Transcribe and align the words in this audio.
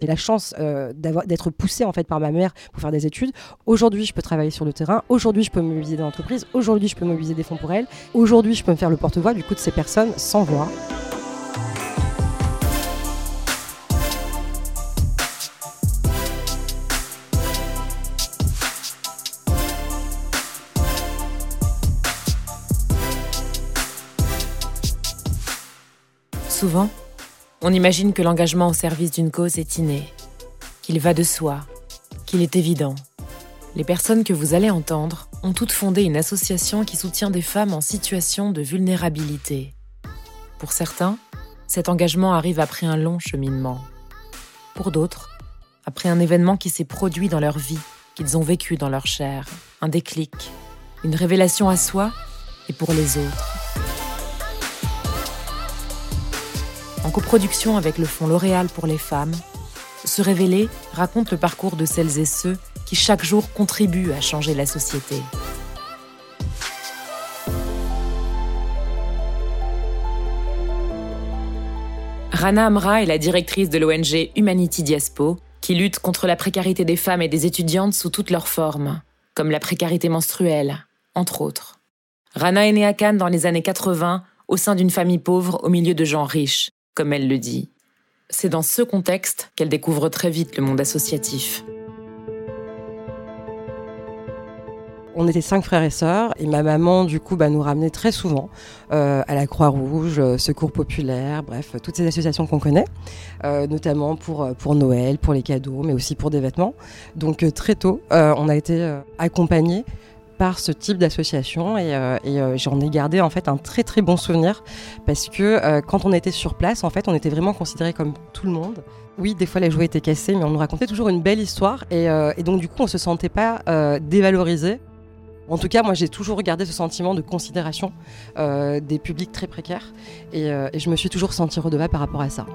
J'ai 0.00 0.06
la 0.06 0.16
chance 0.16 0.54
euh, 0.58 0.92
d'être 0.94 1.50
poussée 1.50 1.84
en 1.84 1.92
fait 1.92 2.04
par 2.04 2.20
ma 2.20 2.30
mère 2.30 2.52
pour 2.72 2.80
faire 2.80 2.90
des 2.90 3.06
études. 3.06 3.32
Aujourd'hui, 3.66 4.06
je 4.06 4.14
peux 4.14 4.22
travailler 4.22 4.50
sur 4.50 4.64
le 4.64 4.72
terrain. 4.72 5.02
Aujourd'hui, 5.08 5.42
je 5.42 5.50
peux 5.50 5.60
mobiliser 5.60 5.96
des 5.96 6.02
entreprises. 6.02 6.46
Aujourd'hui, 6.54 6.88
je 6.88 6.96
peux 6.96 7.04
mobiliser 7.04 7.34
des 7.34 7.42
fonds 7.42 7.56
pour 7.56 7.72
elles. 7.72 7.86
Aujourd'hui, 8.14 8.54
je 8.54 8.64
peux 8.64 8.70
me 8.70 8.76
faire 8.76 8.90
le 8.90 8.96
porte-voix 8.96 9.34
du 9.34 9.44
coup 9.44 9.54
de 9.54 9.58
ces 9.58 9.72
personnes 9.72 10.12
sans 10.16 10.44
voix. 10.44 10.68
Souvent, 26.48 26.90
on 27.62 27.72
imagine 27.72 28.12
que 28.12 28.22
l'engagement 28.22 28.68
au 28.68 28.72
service 28.72 29.10
d'une 29.10 29.30
cause 29.30 29.58
est 29.58 29.76
inné, 29.76 30.08
qu'il 30.82 30.98
va 30.98 31.12
de 31.12 31.22
soi, 31.22 31.60
qu'il 32.26 32.42
est 32.42 32.56
évident. 32.56 32.94
Les 33.76 33.84
personnes 33.84 34.24
que 34.24 34.32
vous 34.32 34.54
allez 34.54 34.70
entendre 34.70 35.28
ont 35.42 35.52
toutes 35.52 35.72
fondé 35.72 36.02
une 36.02 36.16
association 36.16 36.84
qui 36.84 36.96
soutient 36.96 37.30
des 37.30 37.42
femmes 37.42 37.74
en 37.74 37.80
situation 37.80 38.50
de 38.50 38.62
vulnérabilité. 38.62 39.74
Pour 40.58 40.72
certains, 40.72 41.18
cet 41.66 41.88
engagement 41.88 42.34
arrive 42.34 42.60
après 42.60 42.86
un 42.86 42.96
long 42.96 43.18
cheminement. 43.18 43.80
Pour 44.74 44.90
d'autres, 44.90 45.28
après 45.84 46.08
un 46.08 46.18
événement 46.18 46.56
qui 46.56 46.70
s'est 46.70 46.84
produit 46.84 47.28
dans 47.28 47.40
leur 47.40 47.58
vie, 47.58 47.78
qu'ils 48.14 48.38
ont 48.38 48.42
vécu 48.42 48.76
dans 48.76 48.88
leur 48.88 49.06
chair, 49.06 49.46
un 49.80 49.88
déclic, 49.88 50.32
une 51.04 51.14
révélation 51.14 51.68
à 51.68 51.76
soi 51.76 52.10
et 52.68 52.72
pour 52.72 52.92
les 52.92 53.18
autres. 53.18 53.59
En 57.10 57.12
coproduction 57.12 57.76
avec 57.76 57.98
le 57.98 58.04
Fonds 58.04 58.28
L'Oréal 58.28 58.68
pour 58.68 58.86
les 58.86 58.96
femmes, 58.96 59.32
Se 60.04 60.22
révéler 60.22 60.68
raconte 60.92 61.32
le 61.32 61.38
parcours 61.38 61.74
de 61.74 61.84
celles 61.84 62.20
et 62.20 62.24
ceux 62.24 62.56
qui 62.86 62.94
chaque 62.94 63.24
jour 63.24 63.52
contribuent 63.52 64.12
à 64.12 64.20
changer 64.20 64.54
la 64.54 64.64
société. 64.64 65.16
Rana 72.30 72.66
Amra 72.66 73.02
est 73.02 73.06
la 73.06 73.18
directrice 73.18 73.70
de 73.70 73.78
l'ONG 73.78 74.30
Humanity 74.36 74.84
Diaspo, 74.84 75.36
qui 75.60 75.74
lutte 75.74 75.98
contre 75.98 76.28
la 76.28 76.36
précarité 76.36 76.84
des 76.84 76.96
femmes 76.96 77.22
et 77.22 77.28
des 77.28 77.44
étudiantes 77.44 77.92
sous 77.92 78.10
toutes 78.10 78.30
leurs 78.30 78.46
formes, 78.46 79.02
comme 79.34 79.50
la 79.50 79.58
précarité 79.58 80.08
menstruelle, 80.08 80.86
entre 81.16 81.40
autres. 81.40 81.80
Rana 82.36 82.68
est 82.68 82.72
née 82.72 82.86
à 82.86 82.94
Cannes 82.94 83.18
dans 83.18 83.26
les 83.26 83.46
années 83.46 83.62
80 83.62 84.22
au 84.46 84.56
sein 84.56 84.76
d'une 84.76 84.90
famille 84.90 85.18
pauvre 85.18 85.58
au 85.64 85.68
milieu 85.68 85.94
de 85.94 86.04
gens 86.04 86.24
riches, 86.24 86.70
comme 86.94 87.12
elle 87.12 87.28
le 87.28 87.38
dit. 87.38 87.70
C'est 88.28 88.48
dans 88.48 88.62
ce 88.62 88.82
contexte 88.82 89.50
qu'elle 89.56 89.68
découvre 89.68 90.08
très 90.08 90.30
vite 90.30 90.56
le 90.56 90.62
monde 90.62 90.80
associatif. 90.80 91.64
On 95.16 95.26
était 95.26 95.40
cinq 95.40 95.64
frères 95.64 95.82
et 95.82 95.90
sœurs 95.90 96.32
et 96.38 96.46
ma 96.46 96.62
maman 96.62 97.04
du 97.04 97.18
coup 97.18 97.36
bah, 97.36 97.50
nous 97.50 97.60
ramenait 97.60 97.90
très 97.90 98.12
souvent 98.12 98.48
euh, 98.92 99.22
à 99.26 99.34
la 99.34 99.46
Croix-Rouge, 99.46 100.18
euh, 100.20 100.38
Secours 100.38 100.72
Populaire, 100.72 101.42
bref, 101.42 101.74
toutes 101.82 101.96
ces 101.96 102.06
associations 102.06 102.46
qu'on 102.46 102.60
connaît, 102.60 102.84
euh, 103.44 103.66
notamment 103.66 104.16
pour, 104.16 104.74
Noël, 104.74 105.18
pour 105.18 105.34
les 105.34 105.42
cadeaux, 105.42 105.82
mais 105.82 105.92
aussi 105.92 106.14
pour 106.14 106.30
des 106.30 106.40
vêtements. 106.40 106.74
Donc 107.16 107.44
très 107.54 107.74
tôt, 107.74 108.00
on 108.10 108.48
a 108.48 108.54
été 108.54 108.98
accompagnés 109.18 109.84
par 110.40 110.58
ce 110.58 110.72
type 110.72 110.96
d'association 110.96 111.76
et, 111.76 111.94
euh, 111.94 112.16
euh, 112.24 112.56
j'en 112.56 112.80
ai 112.80 112.88
gardé 112.88 113.20
en 113.20 113.28
fait 113.28 113.46
un 113.46 113.58
très 113.58 113.82
très 113.82 114.00
bon 114.00 114.16
souvenir 114.16 114.64
parce 115.04 115.28
que 115.28 115.42
euh, 115.42 115.82
quand 115.82 116.06
on 116.06 116.14
était 116.14 116.30
sur 116.30 116.54
place 116.54 116.82
en 116.82 116.88
fait 116.88 117.08
on 117.08 117.14
était 117.14 117.28
vraiment 117.28 117.52
considérés 117.52 117.92
comme 117.92 118.14
tout 118.32 118.46
le 118.46 118.52
monde. 118.52 118.82
Oui 119.18 119.34
des 119.34 119.44
fois 119.44 119.60
les 119.60 119.70
jouets 119.70 119.84
étaient 119.84 120.00
cassés 120.00 120.34
mais 120.34 120.42
on 120.42 120.48
nous 120.48 120.58
racontait 120.58 120.86
toujours 120.86 121.10
une 121.10 121.20
belle 121.20 121.40
histoire 121.40 121.84
et, 121.90 122.08
donc 122.42 122.58
du 122.58 122.68
coup 122.68 122.76
on 122.84 122.86
se 122.86 122.96
sentait 122.96 123.28
pas 123.28 123.60
dévalorisé. 124.00 124.80
En 125.50 125.58
tout 125.58 125.68
cas 125.68 125.82
moi 125.82 125.92
j'ai 125.92 126.08
toujours 126.08 126.42
gardé 126.42 126.64
ce 126.64 126.72
sentiment 126.72 127.14
de 127.14 127.20
considération 127.20 127.92
des 128.38 128.98
publics 128.98 129.32
très 129.32 129.46
précaires 129.46 129.92
et, 130.32 130.46
et 130.46 130.78
je 130.78 130.88
me 130.88 130.96
suis 130.96 131.10
toujours 131.10 131.34
sentie 131.34 131.60
redevable 131.60 131.90
par 131.90 132.00
rapport 132.00 132.22
à 132.22 132.30
ça. 132.30 132.46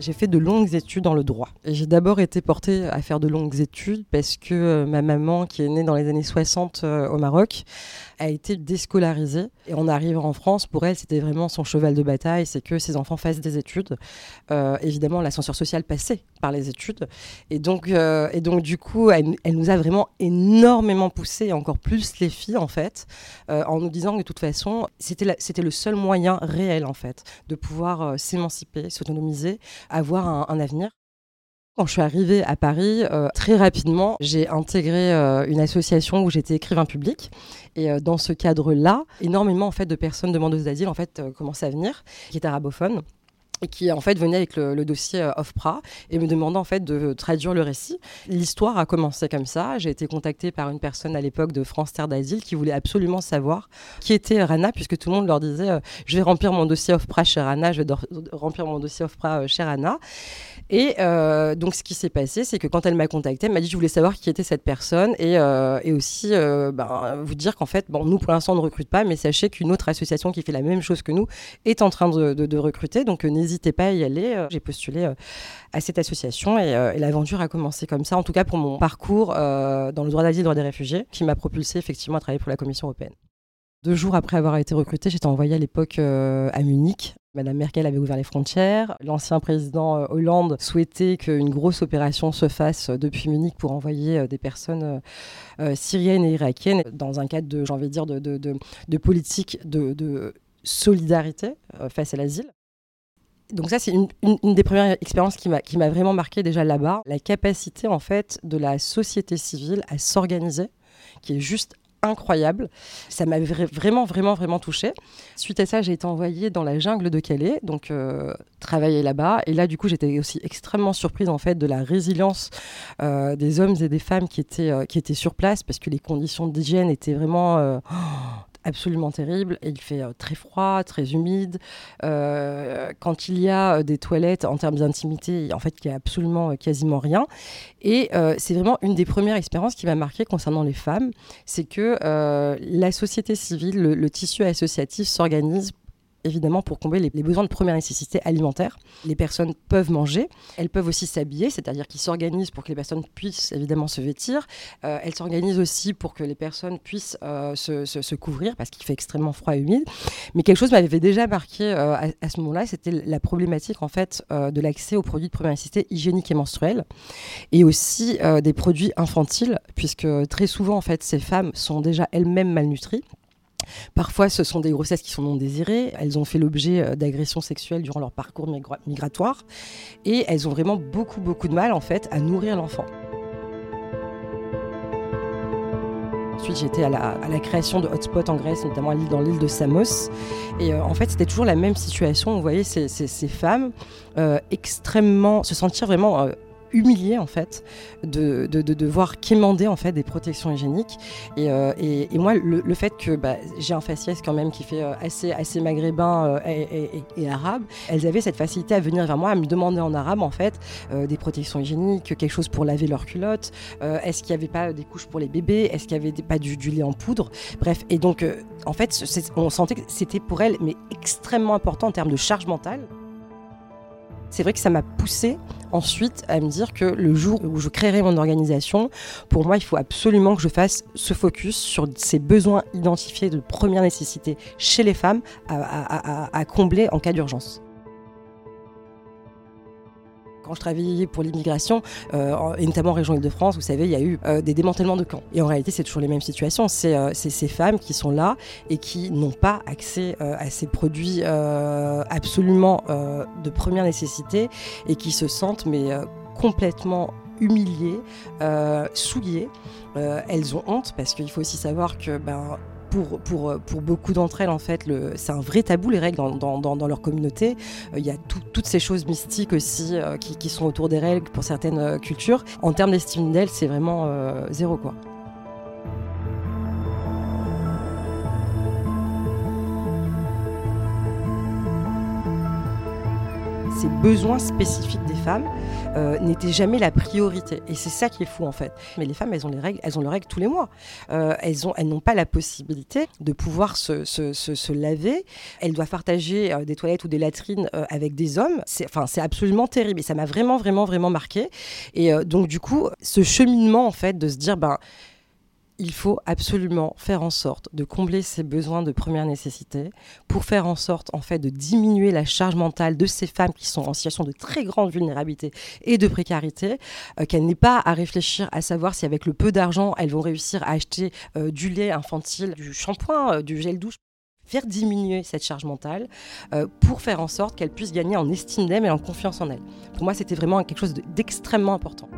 J'ai 0.00 0.14
fait 0.14 0.28
de 0.28 0.38
longues 0.38 0.74
études 0.74 1.04
dans 1.04 1.12
le 1.12 1.24
droit. 1.24 1.50
J'ai 1.66 1.86
d'abord 1.86 2.20
été 2.20 2.40
portée 2.40 2.86
à 2.86 3.02
faire 3.02 3.20
de 3.20 3.28
longues 3.28 3.60
études 3.60 4.06
parce 4.10 4.38
que 4.38 4.54
euh, 4.54 4.86
ma 4.86 5.02
maman, 5.02 5.44
qui 5.44 5.62
est 5.62 5.68
née 5.68 5.84
dans 5.84 5.94
les 5.94 6.08
années 6.08 6.22
60 6.22 6.80
euh, 6.84 7.06
au 7.08 7.18
Maroc, 7.18 7.64
a 8.18 8.30
été 8.30 8.56
déscolarisée. 8.56 9.48
Et 9.66 9.74
en 9.74 9.88
arrivant 9.88 10.24
en 10.24 10.32
France, 10.32 10.66
pour 10.66 10.86
elle, 10.86 10.96
c'était 10.96 11.20
vraiment 11.20 11.50
son 11.50 11.64
cheval 11.64 11.94
de 11.94 12.02
bataille, 12.02 12.46
c'est 12.46 12.62
que 12.62 12.78
ses 12.78 12.96
enfants 12.96 13.18
fassent 13.18 13.40
des 13.40 13.58
études. 13.58 13.98
Euh, 14.50 14.78
évidemment, 14.80 15.20
l'ascenseur 15.20 15.54
social 15.54 15.84
passait 15.84 16.22
par 16.40 16.52
les 16.52 16.68
études. 16.68 17.08
Et 17.50 17.58
donc, 17.58 17.88
euh, 17.88 18.28
et 18.32 18.40
donc 18.40 18.62
du 18.62 18.78
coup, 18.78 19.10
elle, 19.10 19.36
nous 19.46 19.70
a 19.70 19.76
vraiment 19.76 20.08
énormément 20.18 21.10
poussé, 21.10 21.52
encore 21.52 21.78
plus 21.78 22.18
les 22.20 22.28
filles, 22.28 22.56
en 22.56 22.68
fait, 22.68 23.06
euh, 23.50 23.64
en 23.64 23.78
nous 23.78 23.90
disant 23.90 24.12
que 24.12 24.18
de 24.18 24.22
toute 24.22 24.40
façon, 24.40 24.88
c'était 24.98 25.62
le 25.62 25.70
seul 25.70 25.94
moyen 25.94 26.38
réel, 26.42 26.84
en 26.84 26.94
fait, 26.94 27.24
de 27.48 27.54
pouvoir 27.54 28.02
euh, 28.02 28.16
s'émanciper, 28.16 28.90
s'autonomiser, 28.90 29.58
avoir 29.88 30.50
un, 30.50 30.60
avenir. 30.60 30.90
Quand 31.76 31.86
je 31.86 31.92
suis 31.92 32.02
arrivée 32.02 32.42
à 32.44 32.56
Paris, 32.56 33.04
très 33.34 33.56
rapidement, 33.56 34.16
j'ai 34.20 34.46
intégré 34.48 35.12
une 35.48 35.60
association 35.60 36.22
où 36.22 36.28
j'étais 36.28 36.54
écrivain 36.54 36.84
public. 36.84 37.30
Et 37.76 37.88
dans 38.00 38.18
ce 38.18 38.34
cadre-là, 38.34 39.04
énormément 39.22 39.68
en 39.68 39.70
fait 39.70 39.86
de 39.86 39.94
personnes 39.94 40.32
demandeuses 40.32 40.64
d'asile 40.64 40.88
en 40.88 40.94
fait 40.94 41.22
commençaient 41.38 41.66
à 41.66 41.70
venir, 41.70 42.04
qui 42.30 42.36
étaient 42.36 42.48
arabophones 42.48 43.00
qui 43.66 43.92
en 43.92 44.00
fait 44.00 44.18
venaient 44.18 44.36
avec 44.36 44.56
le, 44.56 44.84
dossier 44.84 45.20
euh, 45.20 45.32
OFPRA 45.36 45.82
et 46.10 46.18
me 46.18 46.26
demandant 46.26 46.60
en 46.60 46.64
fait 46.64 46.82
de 46.82 47.12
traduire 47.12 47.54
le 47.54 47.62
récit. 47.62 47.98
L'histoire 48.28 48.78
a 48.78 48.86
commencé 48.86 49.28
comme 49.28 49.46
ça. 49.46 49.78
J'ai 49.78 49.90
été 49.90 50.06
contactée 50.06 50.50
par 50.50 50.70
une 50.70 50.80
personne 50.80 51.16
à 51.16 51.20
l'époque 51.20 51.52
de 51.52 51.64
France 51.64 51.92
Terre 51.92 52.08
d'Asile 52.08 52.42
qui 52.42 52.54
voulait 52.54 52.72
absolument 52.72 53.20
savoir 53.20 53.68
qui 54.00 54.12
était 54.12 54.42
Rana 54.42 54.72
puisque 54.72 54.96
tout 54.96 55.10
le 55.10 55.16
monde 55.16 55.26
leur 55.26 55.40
disait 55.40 55.70
euh, 55.70 55.80
je 56.06 56.16
vais 56.16 56.22
remplir 56.22 56.52
mon 56.52 56.66
dossier 56.66 56.94
OFPRA 56.94 57.24
chez 57.24 57.40
Rana, 57.40 57.72
je 57.72 57.82
vais 57.82 57.94
remplir 58.32 58.66
mon 58.66 58.78
dossier 58.78 59.04
OFPRA 59.04 59.40
euh, 59.40 59.46
chez 59.46 59.62
Rana. 59.62 59.98
Et 60.72 60.94
euh, 61.00 61.56
donc, 61.56 61.74
ce 61.74 61.82
qui 61.82 61.94
s'est 61.94 62.10
passé, 62.10 62.44
c'est 62.44 62.60
que 62.60 62.68
quand 62.68 62.86
elle 62.86 62.94
m'a 62.94 63.08
contactée, 63.08 63.46
elle 63.46 63.52
m'a 63.52 63.60
dit 63.60 63.68
je 63.68 63.74
voulais 63.74 63.88
savoir 63.88 64.14
qui 64.14 64.30
était 64.30 64.44
cette 64.44 64.62
personne 64.62 65.14
et, 65.18 65.36
euh, 65.36 65.80
et 65.82 65.92
aussi 65.92 66.30
ben, 66.30 67.18
vous 67.22 67.34
dire 67.34 67.56
qu'en 67.56 67.66
fait, 67.66 67.86
bon, 67.88 68.04
nous 68.04 68.18
pour 68.18 68.32
l'instant 68.32 68.52
on 68.52 68.56
ne 68.56 68.60
recrute 68.60 68.88
pas, 68.88 69.02
mais 69.02 69.16
sachez 69.16 69.50
qu'une 69.50 69.72
autre 69.72 69.88
association 69.88 70.30
qui 70.30 70.42
fait 70.42 70.52
la 70.52 70.62
même 70.62 70.80
chose 70.80 71.02
que 71.02 71.10
nous 71.10 71.26
est 71.64 71.82
en 71.82 71.90
train 71.90 72.08
de, 72.08 72.56
recruter. 72.56 73.04
Donc, 73.04 73.24
euh, 73.24 73.30
n'hésitez 73.50 73.72
pas 73.72 73.86
à 73.86 73.90
y 73.90 74.04
aller. 74.04 74.34
Euh, 74.36 74.46
J'ai 74.50 74.60
postulé 74.60 75.04
euh, 75.04 75.14
à 75.72 75.80
cette 75.80 75.98
association 75.98 76.58
et, 76.58 76.74
euh, 76.74 76.92
et 76.92 76.98
l'aventure 76.98 77.40
a 77.40 77.48
commencé 77.48 77.86
comme 77.86 78.04
ça, 78.04 78.16
en 78.16 78.22
tout 78.22 78.32
cas 78.32 78.44
pour 78.44 78.58
mon 78.58 78.78
parcours 78.78 79.28
dans 79.28 80.04
le 80.04 80.10
droit 80.10 80.22
d'asile, 80.22 80.44
droit 80.44 80.54
des 80.54 80.62
réfugiés, 80.62 81.06
qui 81.10 81.24
m'a 81.24 81.34
propulsé 81.34 81.78
effectivement 81.78 82.18
à 82.18 82.20
travailler 82.20 82.38
pour 82.38 82.50
la 82.50 82.56
Commission 82.56 82.86
européenne. 82.86 83.12
Deux 83.82 83.94
jours 83.94 84.14
après 84.14 84.36
avoir 84.36 84.56
été 84.56 84.74
recrutée, 84.74 85.10
j'étais 85.10 85.26
envoyée 85.26 85.54
à 85.54 85.58
l'époque 85.58 85.98
à 85.98 86.62
Munich. 86.62 87.14
Madame 87.34 87.56
Merkel 87.56 87.86
avait 87.86 87.98
ouvert 87.98 88.16
les 88.16 88.24
frontières. 88.24 88.96
L'ancien 89.00 89.38
président 89.40 90.04
Hollande 90.10 90.56
souhaitait 90.60 91.16
qu'une 91.16 91.48
grosse 91.48 91.80
opération 91.80 92.32
se 92.32 92.48
fasse 92.48 92.90
depuis 92.90 93.30
Munich 93.30 93.54
pour 93.56 93.72
envoyer 93.72 94.26
des 94.26 94.38
personnes 94.38 95.00
syriennes 95.74 96.24
et 96.24 96.32
irakiennes 96.32 96.82
dans 96.92 97.20
un 97.20 97.26
cadre 97.26 97.48
de, 97.48 97.64
j'ai 97.64 97.72
envie 97.72 97.88
de 97.88 97.92
dire, 97.92 98.06
de, 98.06 98.98
politique 98.98 99.58
de, 99.64 100.34
solidarité 100.62 101.54
face 101.88 102.12
à 102.12 102.16
l'asile. 102.16 102.50
Donc 103.52 103.70
ça, 103.70 103.78
c'est 103.78 103.92
une, 103.92 104.08
des 104.54 104.62
premières 104.62 104.96
expériences 105.00 105.36
qui 105.36 105.48
m'a 105.48 105.88
vraiment 105.88 106.12
marqué 106.12 106.42
déjà 106.42 106.64
là-bas. 106.64 107.02
La 107.06 107.18
capacité, 107.18 107.88
en 107.88 107.98
fait, 107.98 108.38
de 108.42 108.56
la 108.56 108.78
société 108.78 109.36
civile 109.36 109.82
à 109.88 109.98
s'organiser, 109.98 110.70
qui 111.22 111.36
est 111.36 111.40
juste 111.40 111.74
incroyable. 112.02 112.70
Ça 113.10 113.26
m'a 113.26 113.38
vra- 113.40 113.70
vraiment, 113.70 114.06
vraiment, 114.06 114.32
vraiment 114.32 114.58
touchée. 114.58 114.94
Suite 115.36 115.60
à 115.60 115.66
ça, 115.66 115.82
j'ai 115.82 115.92
été 115.92 116.06
envoyée 116.06 116.48
dans 116.48 116.62
la 116.62 116.78
jungle 116.78 117.10
de 117.10 117.20
Calais, 117.20 117.60
donc 117.62 117.90
euh, 117.90 118.32
travailler 118.58 119.02
là-bas. 119.02 119.42
Et 119.46 119.52
là, 119.52 119.66
du 119.66 119.76
coup, 119.76 119.86
j'étais 119.86 120.18
aussi 120.18 120.40
extrêmement 120.42 120.94
surprise, 120.94 121.28
en 121.28 121.36
fait, 121.36 121.56
de 121.56 121.66
la 121.66 121.82
résilience 121.82 122.48
euh, 123.02 123.36
des 123.36 123.60
hommes 123.60 123.76
et 123.82 123.90
des 123.90 123.98
femmes 123.98 124.28
qui 124.28 124.40
étaient, 124.40 124.70
euh, 124.70 124.86
qui 124.86 124.96
étaient 124.96 125.12
sur 125.12 125.34
place, 125.34 125.62
parce 125.62 125.78
que 125.78 125.90
les 125.90 125.98
conditions 125.98 126.46
d'hygiène 126.46 126.88
étaient 126.88 127.14
vraiment... 127.14 127.82
absolument 128.64 129.10
terribles. 129.10 129.58
Et 129.62 129.70
il 129.70 129.80
fait 129.80 130.02
euh, 130.02 130.12
très 130.16 130.34
froid, 130.34 130.82
très 130.84 131.12
humide. 131.12 131.58
Euh, 132.04 132.92
quand 132.98 133.28
il 133.28 133.38
y 133.38 133.48
a 133.48 133.76
euh, 133.76 133.82
des 133.82 133.98
toilettes 133.98 134.44
en 134.44 134.56
termes 134.56 134.76
d'intimité, 134.76 135.52
en 135.52 135.58
fait, 135.58 135.74
il 135.82 135.88
y 135.88 135.90
a 135.90 135.94
absolument 135.94 136.56
quasiment 136.56 136.98
rien. 136.98 137.26
Et 137.82 138.10
c'est 138.38 138.54
vraiment 138.54 138.78
une 138.82 138.94
des 138.94 139.04
premières 139.04 139.36
expériences 139.36 139.74
qui 139.74 139.86
m'a 139.86 139.94
marqué 139.94 140.24
concernant 140.24 140.62
les 140.62 140.72
femmes, 140.72 141.10
c'est 141.46 141.64
que 141.64 141.96
la 142.00 142.92
société 142.92 143.34
civile, 143.34 143.80
le, 143.80 143.94
le 143.94 144.10
tissu 144.10 144.44
associatif 144.44 145.08
s'organise 145.08 145.72
évidemment 146.24 146.62
pour 146.62 146.78
combler 146.78 147.00
les, 147.00 147.22
besoins 147.22 147.42
de 147.44 147.48
première 147.48 147.74
nécessité 147.74 148.20
alimentaire. 148.24 148.78
Les 149.04 149.16
personnes 149.16 149.54
peuvent 149.68 149.90
manger, 149.90 150.28
elles 150.56 150.70
peuvent 150.70 150.86
aussi 150.88 151.06
s'habiller, 151.06 151.50
c'est-à-dire 151.50 151.86
qu'ils 151.86 152.00
s'organisent 152.00 152.50
pour 152.50 152.64
que 152.64 152.68
les 152.68 152.74
personnes 152.74 153.04
puissent 153.14 153.52
évidemment 153.52 153.88
se 153.88 154.00
vêtir. 154.00 154.46
Euh, 154.84 154.98
elles 155.02 155.14
s'organisent 155.14 155.58
aussi 155.58 155.92
pour 155.92 156.14
que 156.14 156.24
les 156.24 156.34
personnes 156.34 156.78
puissent 156.78 157.18
euh, 157.22 157.54
se, 157.54 158.14
couvrir 158.14 158.56
parce 158.56 158.70
qu'il 158.70 158.84
fait 158.84 158.92
extrêmement 158.92 159.32
froid 159.32 159.56
et 159.56 159.60
humide. 159.60 159.84
Mais 160.34 160.42
quelque 160.42 160.56
chose 160.56 160.72
m'avait 160.72 161.00
déjà 161.00 161.26
marqué 161.26 161.64
euh, 161.64 161.94
à, 161.94 162.28
ce 162.28 162.40
moment-là, 162.40 162.66
c'était 162.66 162.90
la 162.90 163.20
problématique 163.20 163.82
en 163.82 163.88
fait 163.88 164.24
de 164.30 164.60
l'accès 164.60 164.96
aux 164.96 165.02
produits 165.02 165.28
de 165.28 165.32
première 165.32 165.52
nécessité 165.52 165.86
hygiéniques 165.90 166.30
et 166.30 166.34
menstruels 166.34 166.84
et 167.52 167.64
aussi 167.64 168.18
des 168.42 168.52
produits 168.52 168.92
infantiles 168.96 169.58
puisque 169.74 170.06
très 170.28 170.46
souvent 170.46 170.76
en 170.76 170.80
fait 170.80 171.02
ces 171.02 171.18
femmes 171.18 171.50
sont 171.54 171.80
déjà 171.80 172.08
elles-mêmes 172.12 172.52
malnutries 172.52 173.02
Parfois, 173.94 174.28
ce 174.28 174.44
sont 174.44 174.60
des 174.60 174.70
grossesses 174.70 175.02
qui 175.02 175.10
sont 175.10 175.22
non 175.22 175.36
désirées. 175.36 175.92
Elles 175.98 176.18
ont 176.18 176.24
fait 176.24 176.38
l'objet 176.38 176.80
euh, 176.80 176.94
d'agressions 176.94 177.40
sexuelles 177.40 177.82
durant 177.82 178.00
leur 178.00 178.12
parcours 178.12 178.48
migratoire. 178.86 179.44
Et 180.04 180.24
elles 180.28 180.48
ont 180.48 180.50
vraiment 180.50 180.76
beaucoup, 180.76 181.20
beaucoup 181.20 181.48
de 181.48 181.54
mal, 181.54 181.72
en 181.72 181.80
fait, 181.80 182.08
à 182.10 182.20
nourrir 182.20 182.56
l'enfant. 182.56 182.86
Ensuite, 186.34 186.56
j'étais 186.56 186.84
à 186.84 186.88
la, 186.88 187.40
création 187.40 187.80
de 187.80 187.88
hotspots 187.88 188.30
en 188.30 188.36
Grèce, 188.36 188.64
notamment 188.64 188.94
dans 188.94 189.20
l'île 189.20 189.38
de 189.38 189.46
Samos. 189.46 190.10
Et 190.58 190.72
euh, 190.72 190.82
en 190.82 190.94
fait, 190.94 191.10
c'était 191.10 191.26
toujours 191.26 191.44
la 191.44 191.56
même 191.56 191.76
situation. 191.76 192.34
Vous 192.34 192.42
voyez 192.42 192.64
ces, 192.64 192.88
femmes 193.28 193.72
euh, 194.16 194.38
extrêmement 194.50 195.42
se 195.42 195.54
sentir 195.54 195.86
vraiment 195.86 196.28
humilié 196.72 197.18
en 197.18 197.26
fait 197.26 197.64
de, 198.04 198.46
de, 198.46 198.62
de, 198.62 198.74
devoir 198.74 199.20
quémander 199.20 199.66
en 199.66 199.76
fait 199.76 199.92
des 199.92 200.02
protections 200.02 200.50
hygiéniques. 200.52 200.96
Et, 201.36 201.50
euh, 201.50 201.72
et, 201.78 202.18
moi 202.18 202.34
le, 202.34 202.74
fait 202.74 202.96
que 202.96 203.16
bah, 203.16 203.36
j'ai 203.58 203.74
un 203.74 203.80
faciès 203.80 204.20
quand 204.22 204.32
même 204.32 204.50
qui 204.50 204.62
fait 204.62 204.82
euh, 204.82 204.92
assez 205.00 205.32
assez 205.32 205.60
maghrébin 205.60 206.40
euh, 206.46 206.92
et, 207.16 207.28
arabe 207.28 207.62
elles 207.88 208.06
avaient 208.06 208.20
cette 208.20 208.36
facilité 208.36 208.74
à 208.74 208.80
venir 208.80 209.06
vers 209.06 209.16
moi 209.16 209.30
à 209.30 209.34
me 209.34 209.46
demander 209.46 209.80
en 209.80 209.94
arabe 209.94 210.22
en 210.22 210.30
fait 210.30 210.58
des 210.92 211.16
protections 211.16 211.60
hygiéniques 211.60 212.16
quelque 212.16 212.30
chose 212.30 212.48
pour 212.48 212.64
laver 212.64 212.86
leurs 212.86 213.06
culottes 213.06 213.52
est-ce 213.80 214.22
qu'il 214.22 214.34
n'y 214.34 214.42
avait 214.42 214.50
pas 214.50 214.72
des 214.72 214.84
couches 214.84 215.06
pour 215.06 215.20
les 215.20 215.28
bébés 215.28 215.68
est-ce 215.72 215.86
qu'il 215.86 216.00
n'y 216.00 216.08
avait 216.08 216.22
pas 216.22 216.38
du, 216.38 216.56
du, 216.56 216.70
lait 216.70 216.82
en 216.82 216.92
poudre? 216.92 217.30
Bref 217.60 217.84
et 217.90 217.98
donc 217.98 218.24
en 218.66 218.72
fait 218.72 219.04
on 219.36 219.50
sentait 219.50 219.76
que 219.76 219.82
c'était 219.86 220.20
pour 220.20 220.40
elles 220.40 220.56
mais 220.60 220.74
extrêmement 220.90 221.54
important 221.54 221.88
en 221.88 221.92
termes 221.92 222.10
de 222.10 222.16
charge 222.16 222.46
mentale. 222.46 222.80
C'est 224.30 224.44
vrai 224.44 224.52
que 224.52 224.58
ça 224.58 224.70
m'a 224.70 224.82
poussé 224.82 225.38
ensuite 225.72 226.24
à 226.28 226.40
me 226.40 226.48
dire 226.48 226.72
que 226.72 226.84
le 226.84 227.14
jour 227.14 227.40
où 227.44 227.58
je 227.58 227.68
créerai 227.68 228.02
mon 228.02 228.16
organisation, 228.16 228.90
pour 229.28 229.46
moi, 229.46 229.56
il 229.56 229.62
faut 229.62 229.76
absolument 229.76 230.36
que 230.36 230.42
je 230.42 230.48
fasse 230.48 230.84
ce 230.94 231.14
focus 231.14 231.56
sur 231.56 231.86
ces 231.96 232.18
besoins 232.18 232.62
identifiés 232.74 233.30
de 233.30 233.40
première 233.40 233.82
nécessité 233.82 234.36
chez 234.58 234.82
les 234.82 234.94
femmes 234.94 235.20
à, 235.48 236.44
combler 236.44 236.88
en 236.92 236.98
cas 236.98 237.12
d'urgence 237.12 237.62
quand 240.50 240.56
je 240.56 240.60
travaillais 240.60 241.06
pour 241.06 241.22
l'immigration, 241.22 241.80
euh, 242.12 242.54
et 242.58 242.66
notamment 242.66 242.90
en 242.90 242.94
région 242.94 243.14
Île-de-France, 243.14 243.54
vous 243.54 243.60
savez, 243.60 243.84
il 243.84 243.90
y 243.90 243.94
a 243.94 244.00
eu 244.00 244.18
euh, 244.24 244.42
des 244.42 244.52
démantèlements 244.52 244.96
de 244.96 245.04
camps. 245.04 245.22
Et 245.32 245.40
en 245.40 245.46
réalité, 245.46 245.70
c'est 245.70 245.84
toujours 245.84 246.02
les 246.02 246.08
mêmes 246.08 246.20
situations. 246.20 246.66
C'est 246.66 246.96
euh, 246.96 247.12
ces 247.14 247.46
femmes 247.46 247.78
qui 247.78 247.94
sont 247.94 248.10
là 248.10 248.36
et 248.68 248.76
qui 248.76 249.12
n'ont 249.12 249.30
pas 249.30 249.60
accès 249.66 250.16
à 250.18 250.50
ces 250.50 250.66
produits 250.66 251.22
absolument 251.22 252.82
de 252.88 253.50
première 253.50 253.84
nécessité 253.84 254.48
et 254.88 254.96
qui 254.96 255.12
se 255.12 255.28
sentent 255.28 255.66
mais 255.66 255.90
complètement 256.34 257.12
humiliées, 257.40 258.00
souillées. 258.94 259.48
elles 259.94 260.56
ont 260.56 260.62
honte 260.66 260.94
parce 260.96 261.14
qu'il 261.14 261.30
faut 261.30 261.40
aussi 261.40 261.56
savoir 261.56 261.98
que 261.98 262.18
ben, 262.18 262.58
pour, 262.90 263.20
pour, 263.20 263.54
pour 263.66 263.80
beaucoup 263.80 264.12
d'entre 264.12 264.40
elles, 264.40 264.50
en 264.50 264.58
fait, 264.58 264.84
c'est 265.14 265.32
un 265.32 265.40
vrai 265.40 265.62
tabou, 265.62 265.90
les 265.90 265.98
règles, 265.98 266.16
dans, 266.16 266.58
dans, 266.58 266.76
dans 266.76 266.86
leur 266.86 267.00
communauté. 267.00 267.56
Euh, 267.94 267.98
il 267.98 268.06
y 268.06 268.10
a 268.10 268.16
toutes 268.52 268.66
ces 268.66 268.80
choses 268.80 269.06
mystiques 269.06 269.52
aussi 269.52 269.96
euh, 269.96 270.16
qui, 270.16 270.36
qui, 270.36 270.48
sont 270.48 270.66
autour 270.66 270.88
des 270.88 270.98
règles 270.98 271.30
pour 271.30 271.44
certaines 271.44 271.78
euh, 271.78 271.98
cultures. 271.98 272.44
En 272.62 272.72
termes 272.72 272.90
d'estime 272.90 273.32
d'elles, 273.32 273.48
c'est 273.48 273.66
vraiment 273.66 274.10
zéro, 274.50 274.76
quoi. 274.76 274.94
Ces 283.80 283.88
besoins 283.88 284.38
spécifiques 284.38 285.04
des 285.06 285.14
femmes 285.14 285.48
euh, 285.96 286.18
n'étaient 286.18 286.52
jamais 286.52 286.78
la 286.78 286.90
priorité. 286.90 287.62
Et 287.66 287.74
c'est 287.74 287.88
ça 287.88 288.10
qui 288.10 288.24
est 288.24 288.26
fou 288.26 288.44
en 288.44 288.52
fait. 288.52 288.72
Mais 288.98 289.06
les 289.06 289.14
femmes, 289.14 289.32
elles 289.32 289.46
ont 289.46 289.50
les 289.50 289.58
règles, 289.58 289.80
elles 289.82 289.98
ont 289.98 290.02
leurs 290.02 290.12
règles 290.12 290.26
tous 290.26 290.38
les 290.38 290.48
mois. 290.48 290.68
Euh, 291.10 291.34
elles 291.40 291.66
ont, 291.66 291.72
elles 291.78 291.88
n'ont 291.88 292.00
pas 292.00 292.14
la 292.14 292.26
possibilité 292.26 293.08
de 293.20 293.32
pouvoir 293.32 293.78
se, 293.78 294.04
se, 294.04 294.34
se, 294.34 294.72
laver. 294.72 295.24
Elles 295.60 295.72
doivent 295.72 295.88
partager 295.88 296.52
euh, 296.52 296.66
des 296.66 296.76
toilettes 296.76 297.04
ou 297.04 297.08
des 297.08 297.18
latrines 297.18 297.70
avec 297.72 298.14
des 298.14 298.38
hommes. 298.38 298.60
C'est, 298.66 298.84
enfin, 298.84 299.06
c'est 299.06 299.22
absolument 299.22 299.66
terrible. 299.66 300.00
Et 300.00 300.02
ça 300.02 300.14
m'a 300.14 300.26
vraiment, 300.26 300.58
vraiment, 300.58 300.84
vraiment 300.84 301.10
marqué. 301.10 301.48
Et 301.94 302.12
donc 302.24 302.48
du 302.48 302.60
coup, 302.60 302.88
ce 303.00 303.22
cheminement 303.22 303.86
en 303.86 303.92
fait 303.92 304.18
de 304.18 304.28
se 304.28 304.36
dire, 304.36 304.58
ben 304.58 304.76
il 305.80 305.92
faut 305.92 306.20
absolument 306.26 306.94
faire 306.98 307.22
en 307.22 307.30
sorte 307.30 307.68
de 307.72 307.84
combler 307.84 308.20
ces 308.20 308.42
besoins 308.42 308.82
de 308.82 308.92
première 308.92 309.24
nécessité 309.24 309.90
pour 310.28 310.44
faire 310.44 310.66
en 310.66 310.76
sorte 310.76 311.08
en 311.14 311.22
fait 311.22 311.38
de 311.38 311.48
diminuer 311.48 312.10
la 312.10 312.26
charge 312.26 312.54
mentale 312.54 312.98
de 312.98 313.06
ces 313.06 313.26
femmes 313.26 313.54
qui 313.54 313.66
sont 313.66 313.88
en 313.88 313.94
situation 313.94 314.22
de 314.22 314.32
très 314.32 314.62
grande 314.62 314.92
vulnérabilité 314.92 315.52
et 315.82 315.96
de 315.96 316.06
précarité, 316.06 316.78
euh, 317.18 317.24
qu'elles 317.24 317.46
n'aient 317.46 317.54
pas 317.54 317.80
à 317.82 317.94
réfléchir 317.94 318.48
à 318.52 318.60
savoir 318.60 318.94
si 318.94 319.06
avec 319.06 319.24
le 319.24 319.32
peu 319.32 319.52
d'argent 319.52 319.94
elles 319.96 320.10
vont 320.10 320.20
réussir 320.20 320.62
à 320.64 320.72
acheter 320.72 321.12
euh, 321.36 321.50
du 321.50 321.70
lait 321.70 321.90
infantile, 321.90 322.52
du 322.54 322.74
shampoing, 322.74 323.36
euh, 323.36 323.42
du 323.42 323.60
gel 323.60 323.78
douche 323.78 323.96
faire 324.44 324.66
diminuer 324.66 325.22
cette 325.22 325.44
charge 325.44 325.64
mentale 325.64 326.08
pour 326.80 327.02
faire 327.02 327.20
en 327.20 327.28
sorte 327.28 327.56
qu'elles 327.56 327.70
puissent 327.70 327.92
gagner 327.92 328.16
en 328.16 328.28
estime 328.28 328.66
d'elles 328.66 328.84
et 328.84 328.90
en 328.90 328.98
confiance 328.98 329.40
en 329.40 329.48
elles. 329.48 329.62
Pour 329.94 330.02
moi, 330.02 330.12
c'était 330.12 330.34
vraiment 330.34 330.64
quelque 330.64 330.80
chose 330.80 330.94
d'extrêmement 331.14 331.72
important. 331.72 332.08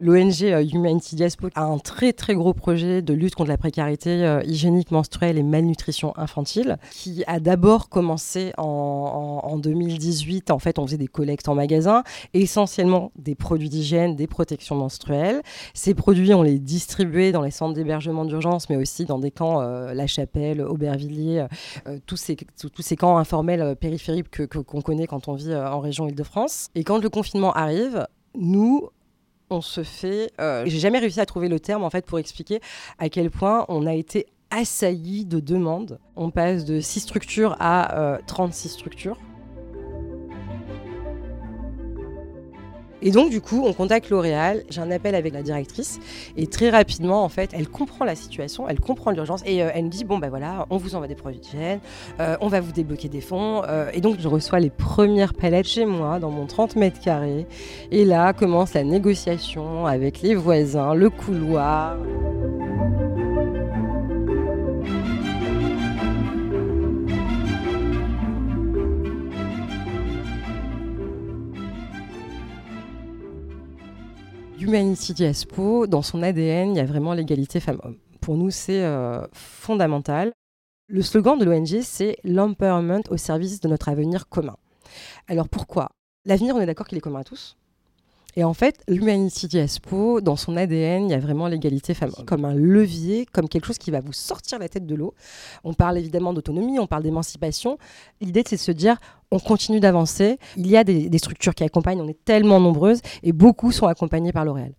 L'ONG 0.00 0.44
euh, 0.44 0.64
Humanity 0.64 1.14
Diaspo 1.14 1.48
a 1.54 1.64
un 1.64 1.78
très 1.78 2.14
très 2.14 2.34
gros 2.34 2.54
projet 2.54 3.02
de 3.02 3.12
lutte 3.12 3.34
contre 3.34 3.50
la 3.50 3.58
précarité 3.58 4.24
euh, 4.24 4.42
hygiénique 4.44 4.92
menstruelle 4.92 5.36
et 5.36 5.42
malnutrition 5.42 6.16
infantile 6.16 6.78
qui 6.90 7.22
a 7.26 7.38
d'abord 7.38 7.90
commencé 7.90 8.52
en, 8.56 9.58
2018. 9.58 10.50
En 10.50 10.58
fait, 10.58 10.78
on 10.78 10.86
faisait 10.86 10.96
des 10.96 11.06
collectes 11.06 11.48
en 11.48 11.54
magasin, 11.54 12.02
essentiellement 12.32 13.12
des 13.16 13.34
produits 13.34 13.68
d'hygiène, 13.68 14.16
des 14.16 14.26
protections 14.26 14.74
menstruelles. 14.74 15.42
Ces 15.74 15.92
produits, 15.92 16.32
on 16.32 16.42
les 16.42 16.58
distribuait 16.58 17.30
dans 17.32 17.42
les 17.42 17.50
centres 17.50 17.74
d'hébergement 17.74 18.24
d'urgence, 18.24 18.70
mais 18.70 18.76
aussi 18.76 19.04
dans 19.04 19.18
des 19.18 19.30
camps 19.30 19.60
euh, 19.60 19.92
La 19.92 20.06
Chapelle, 20.06 20.62
Aubervilliers, 20.62 21.46
tous, 22.06 22.16
ces, 22.16 22.36
tous 22.36 22.82
ces 22.82 22.96
camps 22.96 23.18
informels 23.18 23.76
périphériques 23.76 24.46
qu'on 24.46 24.62
que, 24.62 24.80
connaît 24.80 25.06
quand 25.06 25.28
on 25.28 25.34
vit 25.34 25.54
en 25.54 25.80
région 25.80 26.08
Île-de-France. 26.08 26.68
Et 26.74 26.84
quand 26.84 26.98
le 26.98 27.10
confinement 27.10 27.52
arrive, 27.52 28.06
nous, 28.38 28.88
on 29.50 29.60
se 29.60 29.82
fait. 29.82 30.32
Euh, 30.40 30.64
j'ai 30.66 30.78
jamais 30.78 30.98
réussi 30.98 31.20
à 31.20 31.26
trouver 31.26 31.48
le 31.48 31.60
terme 31.60 31.84
en 31.84 31.90
fait 31.90 32.06
pour 32.06 32.18
expliquer 32.18 32.60
à 32.98 33.08
quel 33.08 33.30
point 33.30 33.66
on 33.68 33.86
a 33.86 33.94
été 33.94 34.26
assailli 34.50 35.24
de 35.24 35.40
demandes. 35.40 35.98
On 36.16 36.30
passe 36.30 36.64
de 36.64 36.80
6 36.80 37.00
structures 37.00 37.56
à 37.60 38.18
36 38.26 38.68
euh, 38.68 38.72
structures. 38.72 39.18
Et 43.02 43.10
donc, 43.10 43.30
du 43.30 43.40
coup, 43.40 43.62
on 43.64 43.72
contacte 43.72 44.10
L'Oréal, 44.10 44.64
j'ai 44.68 44.80
un 44.80 44.90
appel 44.90 45.14
avec 45.14 45.32
la 45.32 45.42
directrice, 45.42 46.00
et 46.36 46.46
très 46.46 46.70
rapidement, 46.70 47.24
en 47.24 47.28
fait, 47.28 47.50
elle 47.52 47.68
comprend 47.68 48.04
la 48.04 48.14
situation, 48.14 48.68
elle 48.68 48.80
comprend 48.80 49.10
l'urgence, 49.10 49.42
et 49.46 49.62
euh, 49.62 49.70
elle 49.74 49.84
me 49.84 49.90
dit 49.90 50.04
Bon, 50.04 50.18
ben 50.18 50.28
voilà, 50.28 50.66
on 50.70 50.76
vous 50.76 50.94
envoie 50.94 51.08
des 51.08 51.14
produits 51.14 51.40
d'hygiène, 51.40 51.80
euh, 52.20 52.36
on 52.40 52.48
va 52.48 52.60
vous 52.60 52.72
débloquer 52.72 53.08
des 53.08 53.20
fonds. 53.20 53.62
Euh, 53.68 53.90
et 53.92 54.00
donc, 54.00 54.16
je 54.20 54.28
reçois 54.28 54.60
les 54.60 54.70
premières 54.70 55.34
palettes 55.34 55.68
chez 55.68 55.84
moi, 55.84 56.18
dans 56.18 56.30
mon 56.30 56.46
30 56.46 56.76
mètres 56.76 57.00
carrés. 57.00 57.46
Et 57.90 58.04
là 58.04 58.32
commence 58.32 58.74
la 58.74 58.84
négociation 58.84 59.86
avec 59.86 60.22
les 60.22 60.34
voisins, 60.34 60.94
le 60.94 61.10
couloir. 61.10 61.96
Humanity 74.60 75.14
Diaspo, 75.14 75.86
dans 75.86 76.02
son 76.02 76.22
ADN, 76.22 76.72
il 76.72 76.76
y 76.76 76.80
a 76.80 76.84
vraiment 76.84 77.14
l'égalité 77.14 77.60
femmes-hommes. 77.60 77.96
Pour 78.20 78.36
nous, 78.36 78.50
c'est 78.50 78.84
euh, 78.84 79.26
fondamental. 79.32 80.32
Le 80.86 81.00
slogan 81.00 81.38
de 81.38 81.46
l'ONG, 81.46 81.80
c'est 81.80 82.18
l'empowerment 82.24 83.02
au 83.08 83.16
service 83.16 83.60
de 83.60 83.68
notre 83.68 83.88
avenir 83.88 84.28
commun. 84.28 84.58
Alors 85.28 85.48
pourquoi? 85.48 85.88
L'avenir, 86.26 86.54
on 86.54 86.60
est 86.60 86.66
d'accord 86.66 86.86
qu'il 86.86 86.98
est 86.98 87.00
commun 87.00 87.20
à 87.20 87.24
tous. 87.24 87.56
Et 88.36 88.44
en 88.44 88.54
fait, 88.54 88.82
l'Humanity 88.86 89.48
Diaspo, 89.48 90.20
dans 90.20 90.36
son 90.36 90.56
ADN, 90.56 91.04
il 91.04 91.10
y 91.10 91.14
a 91.14 91.18
vraiment 91.18 91.48
l'égalité 91.48 91.94
femme 91.94 92.12
comme 92.26 92.44
un 92.44 92.54
levier, 92.54 93.26
comme 93.26 93.48
quelque 93.48 93.66
chose 93.66 93.78
qui 93.78 93.90
va 93.90 94.00
vous 94.00 94.12
sortir 94.12 94.58
la 94.58 94.68
tête 94.68 94.86
de 94.86 94.94
l'eau. 94.94 95.14
On 95.64 95.74
parle 95.74 95.98
évidemment 95.98 96.32
d'autonomie, 96.32 96.78
on 96.78 96.86
parle 96.86 97.02
d'émancipation. 97.02 97.78
L'idée, 98.20 98.42
c'est 98.46 98.56
de 98.56 98.60
se 98.60 98.72
dire, 98.72 98.98
on 99.30 99.38
continue 99.38 99.80
d'avancer. 99.80 100.38
Il 100.56 100.68
y 100.68 100.76
a 100.76 100.84
des, 100.84 101.08
des, 101.08 101.18
structures 101.18 101.54
qui 101.54 101.64
accompagnent, 101.64 102.00
on 102.00 102.08
est 102.08 102.24
tellement 102.24 102.60
nombreuses, 102.60 103.00
et 103.22 103.32
beaucoup 103.32 103.72
sont 103.72 103.86
accompagnées 103.86 104.32
par 104.32 104.44
L'Oréal. 104.44 104.74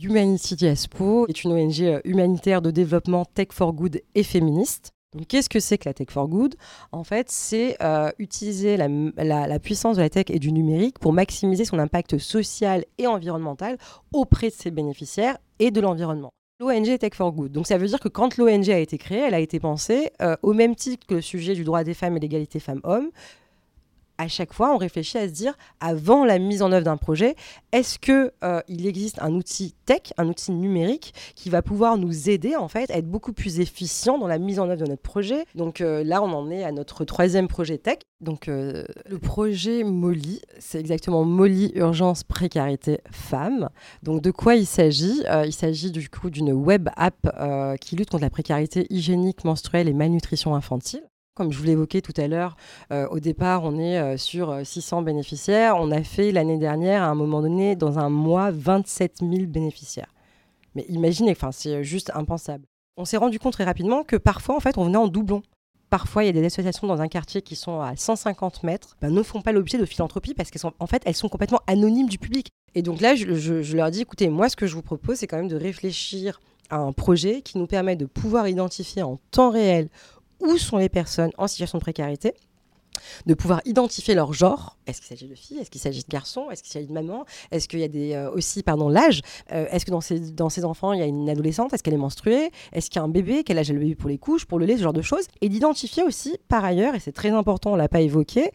Humanity 0.00 0.54
Diaspo 0.54 1.26
est 1.28 1.44
une 1.44 1.52
ONG 1.52 1.80
euh, 1.82 2.00
humanitaire 2.04 2.62
de 2.62 2.70
développement 2.70 3.24
tech 3.24 3.48
for 3.52 3.72
good 3.72 4.00
et 4.14 4.22
féministe. 4.22 4.92
Qu'est-ce 5.28 5.48
que 5.48 5.58
c'est 5.58 5.78
que 5.78 5.88
la 5.88 5.94
tech 5.94 6.08
for 6.10 6.28
good? 6.28 6.54
En 6.92 7.02
fait, 7.02 7.30
c'est 7.30 7.82
euh, 7.82 8.10
utiliser 8.18 8.76
la, 8.76 9.58
puissance 9.58 9.96
de 9.96 10.02
la 10.02 10.10
tech 10.10 10.26
et 10.28 10.38
du 10.38 10.52
numérique 10.52 10.98
pour 10.98 11.14
maximiser 11.14 11.64
son 11.64 11.78
impact 11.78 12.18
social 12.18 12.84
et 12.98 13.06
environnemental 13.06 13.78
auprès 14.12 14.48
de 14.48 14.54
ses 14.54 14.70
bénéficiaires 14.70 15.38
et 15.58 15.70
de 15.70 15.80
l'environnement. 15.80 16.30
L'ONG 16.60 16.98
Tech 16.98 17.14
for 17.14 17.32
Good. 17.32 17.52
Donc 17.52 17.66
ça 17.66 17.78
veut 17.78 17.86
dire 17.86 18.00
que 18.00 18.08
quand 18.08 18.36
l'ONG 18.36 18.68
a 18.68 18.78
été 18.78 18.98
créée, 18.98 19.20
elle 19.20 19.34
a 19.34 19.38
été 19.38 19.60
pensée 19.60 20.10
euh, 20.20 20.36
au 20.42 20.52
même 20.52 20.74
titre 20.74 21.06
que 21.06 21.14
le 21.14 21.20
sujet 21.20 21.54
du 21.54 21.64
droit 21.64 21.84
des 21.84 21.94
femmes 21.94 22.16
et 22.16 22.20
l'égalité 22.20 22.58
femmes-hommes, 22.58 23.10
à 24.18 24.26
chaque 24.26 24.52
fois, 24.52 24.74
on 24.74 24.76
réfléchit 24.76 25.16
à 25.16 25.28
se 25.28 25.32
dire, 25.32 25.54
avant 25.80 26.24
la 26.24 26.40
mise 26.40 26.60
en 26.60 26.72
œuvre 26.72 26.84
d'un 26.84 26.96
projet, 26.96 27.36
est-ce 27.70 28.00
qu'il 28.00 28.32
euh, 28.42 28.60
existe 28.68 29.20
un 29.22 29.32
outil 29.32 29.74
tech, 29.86 30.12
un 30.18 30.26
outil 30.28 30.50
numérique 30.50 31.14
qui 31.36 31.50
va 31.50 31.62
pouvoir 31.62 31.96
nous 31.96 32.28
aider 32.28 32.56
en 32.56 32.66
fait 32.66 32.90
à 32.90 32.98
être 32.98 33.08
beaucoup 33.08 33.32
plus 33.32 33.60
efficient 33.60 34.18
dans 34.18 34.26
la 34.26 34.38
mise 34.38 34.58
en 34.58 34.68
œuvre 34.68 34.82
de 34.82 34.88
notre 34.88 35.02
projet? 35.02 35.44
Donc 35.54 35.80
euh, 35.80 36.02
là, 36.02 36.20
on 36.20 36.32
en 36.32 36.50
est 36.50 36.64
à 36.64 36.72
notre 36.72 37.04
troisième 37.04 37.46
projet 37.46 37.78
tech. 37.78 37.98
Donc 38.20 38.48
euh, 38.48 38.84
le 39.08 39.18
projet 39.18 39.84
Molly, 39.84 40.42
c'est 40.58 40.80
exactement 40.80 41.24
Molly 41.24 41.70
Urgence 41.76 42.24
Précarité 42.24 42.98
Femmes. 43.12 43.68
Donc 44.02 44.20
de 44.20 44.32
quoi 44.32 44.56
il 44.56 44.66
s'agit? 44.66 45.22
Il 45.44 45.52
s'agit 45.52 45.92
du 45.92 46.08
coup 46.08 46.28
d'une 46.28 46.52
web 46.52 46.88
app 46.96 47.28
qui 47.80 47.94
lutte 47.94 48.10
contre 48.10 48.24
la 48.24 48.30
précarité 48.30 48.86
hygiénique 48.90 49.44
menstruelle 49.44 49.88
et 49.88 49.92
malnutrition 49.92 50.56
infantile. 50.56 51.07
Comme 51.38 51.52
je 51.52 51.58
vous 51.58 51.66
l'évoquais 51.66 52.00
tout 52.00 52.12
à 52.16 52.26
l'heure, 52.26 52.56
euh, 52.90 53.06
au 53.10 53.20
départ, 53.20 53.62
on 53.62 53.78
est 53.78 53.96
euh, 53.96 54.16
sur 54.16 54.66
600 54.66 54.98
euh, 54.98 55.04
bénéficiaires. 55.04 55.76
On 55.76 55.92
a 55.92 56.02
fait 56.02 56.32
l'année 56.32 56.58
dernière, 56.58 57.04
à 57.04 57.06
un 57.06 57.14
moment 57.14 57.40
donné, 57.42 57.76
dans 57.76 58.00
un 58.00 58.08
mois, 58.08 58.50
27 58.50 59.18
000 59.20 59.46
bénéficiaires. 59.46 60.12
Mais 60.74 60.84
imaginez, 60.88 61.36
c'est 61.52 61.84
juste 61.84 62.10
impensable. 62.16 62.64
On 62.96 63.04
s'est 63.04 63.18
rendu 63.18 63.38
compte 63.38 63.52
très 63.52 63.62
rapidement 63.62 64.02
que 64.02 64.16
parfois, 64.16 64.56
en 64.56 64.60
fait, 64.60 64.78
on 64.78 64.84
venait 64.86 64.96
en 64.96 65.06
doublon. 65.06 65.42
Parfois, 65.90 66.24
il 66.24 66.26
y 66.26 66.30
a 66.30 66.32
des 66.32 66.44
associations 66.44 66.88
dans 66.88 67.00
un 67.00 67.08
quartier 67.08 67.40
qui 67.40 67.54
sont 67.54 67.80
à 67.80 67.94
150 67.94 68.64
mètres, 68.64 68.96
ben, 69.00 69.14
ne 69.14 69.22
font 69.22 69.40
pas 69.40 69.52
l'objet 69.52 69.78
de 69.78 69.84
philanthropie 69.84 70.34
parce 70.34 70.50
qu'elles 70.50 70.60
sont, 70.60 70.72
en 70.80 70.88
fait, 70.88 71.02
elles 71.06 71.14
sont 71.14 71.28
complètement 71.28 71.60
anonymes 71.68 72.08
du 72.08 72.18
public. 72.18 72.48
Et 72.74 72.82
donc 72.82 73.00
là, 73.00 73.14
je, 73.14 73.32
je 73.62 73.76
leur 73.76 73.92
dis, 73.92 74.00
écoutez, 74.00 74.28
moi, 74.28 74.48
ce 74.48 74.56
que 74.56 74.66
je 74.66 74.74
vous 74.74 74.82
propose, 74.82 75.18
c'est 75.18 75.28
quand 75.28 75.36
même 75.36 75.46
de 75.46 75.56
réfléchir 75.56 76.40
à 76.68 76.78
un 76.78 76.92
projet 76.92 77.42
qui 77.42 77.58
nous 77.58 77.68
permet 77.68 77.94
de 77.94 78.06
pouvoir 78.06 78.48
identifier 78.48 79.02
en 79.02 79.18
temps 79.30 79.50
réel 79.50 79.88
où 80.40 80.56
sont 80.58 80.78
les 80.78 80.88
personnes 80.88 81.30
en 81.38 81.46
situation 81.46 81.78
de 81.78 81.82
précarité 81.82 82.34
de 83.26 83.34
pouvoir 83.34 83.60
identifier 83.64 84.14
leur 84.14 84.32
genre. 84.32 84.76
Est-ce 84.86 85.00
qu'il 85.00 85.08
s'agit 85.08 85.28
de 85.28 85.34
filles? 85.34 85.58
Est-ce 85.58 85.70
qu'il 85.70 85.80
s'agit 85.80 86.02
de 86.02 86.08
garçons? 86.08 86.50
Est-ce 86.50 86.62
qu'il 86.62 86.72
s'agit 86.72 86.86
de 86.86 86.92
maman 86.92 87.24
Est-ce 87.50 87.68
qu'il 87.68 87.80
y 87.80 87.84
a 87.84 87.88
des, 87.88 88.14
euh, 88.14 88.30
aussi 88.30 88.62
pardon, 88.62 88.88
l'âge 88.88 89.20
euh, 89.52 89.66
Est-ce 89.70 89.84
que 89.84 89.90
dans 89.90 90.00
ces, 90.00 90.18
dans 90.32 90.48
ces 90.48 90.64
enfants, 90.64 90.92
il 90.92 91.00
y 91.00 91.02
a 91.02 91.06
une 91.06 91.28
adolescente? 91.28 91.72
Est-ce 91.72 91.82
qu'elle 91.82 91.94
est 91.94 91.98
menstruée? 91.98 92.50
Est-ce 92.72 92.90
qu'il 92.90 92.98
y 92.98 93.02
a 93.02 93.04
un 93.04 93.08
bébé? 93.08 93.44
Quel 93.44 93.58
âge 93.58 93.70
a 93.70 93.72
le 93.72 93.80
bébé 93.80 93.94
pour 93.94 94.08
les 94.08 94.18
couches, 94.18 94.46
pour 94.46 94.58
le 94.58 94.66
lait, 94.66 94.76
ce 94.76 94.82
genre 94.82 94.92
de 94.92 95.02
choses? 95.02 95.26
Et 95.40 95.48
d'identifier 95.48 96.02
aussi, 96.02 96.36
par 96.48 96.64
ailleurs, 96.64 96.94
et 96.94 97.00
c'est 97.00 97.12
très 97.12 97.30
important, 97.30 97.70
on 97.70 97.74
ne 97.74 97.78
l'a 97.78 97.88
pas 97.88 98.00
évoqué, 98.00 98.50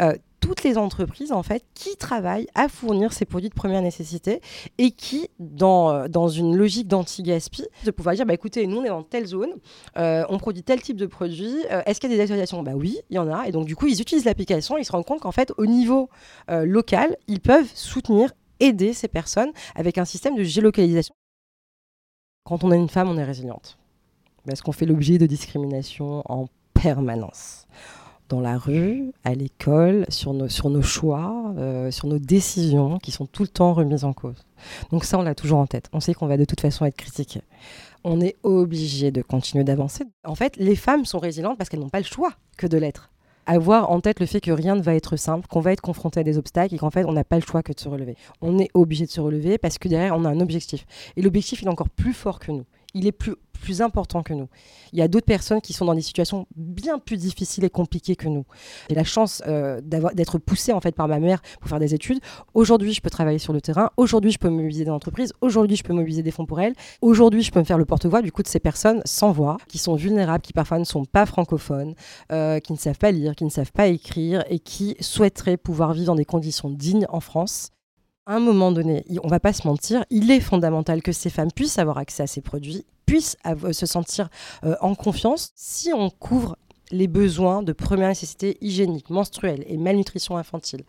euh, 0.00 0.14
toutes 0.40 0.62
les 0.62 0.78
entreprises 0.78 1.32
en 1.32 1.42
fait 1.42 1.64
qui 1.74 1.96
travaillent 1.96 2.48
à 2.54 2.68
fournir 2.68 3.12
ces 3.12 3.24
produits 3.24 3.48
de 3.48 3.54
première 3.54 3.82
nécessité 3.82 4.40
et 4.78 4.90
qui, 4.90 5.28
dans, 5.38 5.90
euh, 5.90 6.28
une 6.28 6.56
logique 6.56 6.88
d'anti-gaspi, 6.88 7.64
de 7.84 7.90
pouvoir 7.90 8.14
dire 8.14 8.26
bah, 8.26 8.34
écoutez, 8.34 8.66
nous 8.66 8.78
on 8.78 8.84
est 8.84 8.88
dans 8.88 9.02
telle 9.02 9.26
zone, 9.26 9.50
euh, 9.96 10.24
on 10.28 10.38
produit 10.38 10.62
tel 10.62 10.80
type 10.80 10.96
de 10.96 11.06
produit, 11.06 11.54
euh, 11.70 11.82
est-ce 11.86 12.00
qu'il 12.00 12.10
y 12.10 12.14
a 12.14 12.16
des 12.16 12.22
associations 12.22 12.62
Bah 12.62 12.72
oui, 12.74 12.98
il 13.10 13.16
y 13.16 13.18
en 13.18 13.30
a. 13.30 13.46
Et 13.46 13.52
donc 13.52 13.66
du 13.66 13.76
coup, 13.76 13.86
ils 13.86 14.00
utilisent 14.00 14.24
l'application, 14.24 14.76
ils 14.76 14.84
se 14.84 14.92
rendent 14.92 15.04
compte 15.04 15.20
qu'en 15.20 15.32
fait, 15.32 15.52
au 15.56 15.66
niveau 15.66 16.08
local, 16.48 17.16
ils 17.26 17.40
peuvent 17.40 17.70
soutenir, 17.74 18.32
aider 18.60 18.92
ces 18.92 19.08
personnes 19.08 19.52
avec 19.74 19.98
un 19.98 20.04
système 20.04 20.34
de 20.34 20.42
géolocalisation. 20.42 21.14
Quand 22.44 22.64
on 22.64 22.72
est 22.72 22.76
une 22.76 22.88
femme, 22.88 23.08
on 23.08 23.18
est 23.18 23.24
résiliente. 23.24 23.78
Parce 24.46 24.62
qu'on 24.62 24.72
fait 24.72 24.86
l'objet 24.86 25.18
de 25.18 25.26
discrimination 25.26 26.22
en 26.26 26.46
permanence 26.74 27.66
dans 28.28 28.40
la 28.40 28.58
rue, 28.58 29.12
à 29.24 29.34
l'école, 29.34 30.04
sur 30.08 30.34
nos, 30.34 30.48
sur 30.48 30.70
nos 30.70 30.82
choix, 30.82 31.54
euh, 31.56 31.90
sur 31.90 32.08
nos 32.08 32.18
décisions 32.18 32.98
qui 32.98 33.10
sont 33.10 33.26
tout 33.26 33.42
le 33.42 33.48
temps 33.48 33.72
remises 33.72 34.04
en 34.04 34.12
cause. 34.12 34.44
Donc 34.90 35.04
ça, 35.04 35.18
on 35.18 35.22
l'a 35.22 35.34
toujours 35.34 35.58
en 35.58 35.66
tête. 35.66 35.88
On 35.92 36.00
sait 36.00 36.14
qu'on 36.14 36.26
va 36.26 36.36
de 36.36 36.44
toute 36.44 36.60
façon 36.60 36.84
être 36.84 36.96
critiqué. 36.96 37.40
On 38.04 38.20
est 38.20 38.36
obligé 38.42 39.10
de 39.10 39.22
continuer 39.22 39.64
d'avancer. 39.64 40.04
En 40.24 40.34
fait, 40.34 40.56
les 40.56 40.76
femmes 40.76 41.04
sont 41.04 41.18
résilientes 41.18 41.58
parce 41.58 41.70
qu'elles 41.70 41.80
n'ont 41.80 41.88
pas 41.88 42.00
le 42.00 42.04
choix 42.04 42.32
que 42.56 42.66
de 42.66 42.76
l'être. 42.76 43.10
Avoir 43.46 43.90
en 43.90 44.00
tête 44.00 44.20
le 44.20 44.26
fait 44.26 44.42
que 44.42 44.50
rien 44.50 44.76
ne 44.76 44.82
va 44.82 44.94
être 44.94 45.16
simple, 45.16 45.46
qu'on 45.48 45.60
va 45.60 45.72
être 45.72 45.80
confronté 45.80 46.20
à 46.20 46.22
des 46.22 46.36
obstacles 46.36 46.74
et 46.74 46.78
qu'en 46.78 46.90
fait, 46.90 47.04
on 47.06 47.12
n'a 47.12 47.24
pas 47.24 47.36
le 47.36 47.42
choix 47.42 47.62
que 47.62 47.72
de 47.72 47.80
se 47.80 47.88
relever. 47.88 48.14
On 48.42 48.58
est 48.58 48.68
obligé 48.74 49.06
de 49.06 49.10
se 49.10 49.22
relever 49.22 49.56
parce 49.56 49.78
que 49.78 49.88
derrière, 49.88 50.14
on 50.14 50.26
a 50.26 50.28
un 50.28 50.40
objectif. 50.40 50.84
Et 51.16 51.22
l'objectif, 51.22 51.62
il 51.62 51.66
est 51.66 51.70
encore 51.70 51.88
plus 51.88 52.12
fort 52.12 52.40
que 52.40 52.52
nous. 52.52 52.66
Il 52.94 53.06
est 53.06 53.12
plus 53.12 53.82
important 53.82 54.22
que 54.22 54.32
nous. 54.32 54.48
Il 54.92 54.98
y 54.98 55.02
a 55.02 55.08
d'autres 55.08 55.26
personnes 55.26 55.60
qui 55.60 55.72
sont 55.72 55.84
dans 55.84 55.94
des 55.94 56.02
situations 56.02 56.46
bien 56.56 56.98
plus 56.98 57.16
difficiles 57.16 57.64
et 57.64 57.70
compliquées 57.70 58.16
que 58.16 58.28
nous. 58.28 58.44
J'ai 58.88 58.94
la 58.94 59.04
chance 59.04 59.42
euh, 59.46 59.80
d'être 59.82 60.38
poussée 60.38 60.72
en 60.72 60.80
fait 60.80 60.92
par 60.94 61.08
ma 61.08 61.18
mère 61.18 61.42
pour 61.60 61.68
faire 61.68 61.78
des 61.78 61.94
études. 61.94 62.20
Aujourd'hui, 62.54 62.94
je 62.94 63.00
peux 63.00 63.10
travailler 63.10 63.38
sur 63.38 63.52
le 63.52 63.60
terrain. 63.60 63.90
Aujourd'hui, 63.96 64.30
je 64.30 64.38
peux 64.38 64.48
mobiliser 64.48 64.84
des 64.84 64.90
entreprises. 64.90 65.32
Aujourd'hui, 65.40 65.76
je 65.76 65.82
peux 65.82 65.92
mobiliser 65.92 66.22
des 66.22 66.30
fonds 66.30 66.46
pour 66.46 66.60
elles. 66.60 66.74
Aujourd'hui, 67.02 67.42
je 67.42 67.50
peux 67.50 67.60
me 67.60 67.64
faire 67.64 67.78
le 67.78 67.84
porte-voix 67.84 68.22
du 68.22 68.32
coup 68.32 68.42
de 68.42 68.48
ces 68.48 68.60
personnes 68.60 69.02
sans 69.04 69.32
voix, 69.32 69.58
qui 69.68 69.78
sont 69.78 69.96
vulnérables, 69.96 70.42
qui 70.42 70.52
parfois 70.52 70.78
ne 70.78 70.84
sont 70.84 71.04
pas 71.04 71.26
francophones, 71.26 71.94
euh, 72.32 72.60
qui 72.60 72.72
ne 72.72 72.78
savent 72.78 72.98
pas 72.98 73.10
lire, 73.10 73.34
qui 73.34 73.44
ne 73.44 73.50
savent 73.50 73.72
pas 73.72 73.88
écrire 73.88 74.44
et 74.48 74.58
qui 74.58 74.96
souhaiteraient 75.00 75.56
pouvoir 75.56 75.92
vivre 75.92 76.06
dans 76.06 76.14
des 76.14 76.24
conditions 76.24 76.70
dignes 76.70 77.06
en 77.10 77.20
France 77.20 77.70
un 78.28 78.40
moment 78.40 78.72
donné, 78.72 79.04
on 79.22 79.28
va 79.28 79.40
pas 79.40 79.52
se 79.52 79.66
mentir, 79.66 80.04
il 80.10 80.30
est 80.30 80.40
fondamental 80.40 81.02
que 81.02 81.12
ces 81.12 81.30
femmes 81.30 81.50
puissent 81.50 81.78
avoir 81.78 81.98
accès 81.98 82.22
à 82.22 82.26
ces 82.26 82.42
produits, 82.42 82.84
puissent 83.06 83.36
se 83.72 83.86
sentir 83.86 84.28
euh, 84.64 84.76
en 84.80 84.94
confiance 84.94 85.52
si 85.56 85.92
on 85.94 86.10
couvre 86.10 86.56
les 86.90 87.08
besoins 87.08 87.62
de 87.62 87.72
première 87.72 88.08
nécessité 88.08 88.58
hygiénique, 88.60 89.10
menstruelle 89.10 89.64
et 89.66 89.76
malnutrition 89.76 90.36
infantile. 90.36 90.84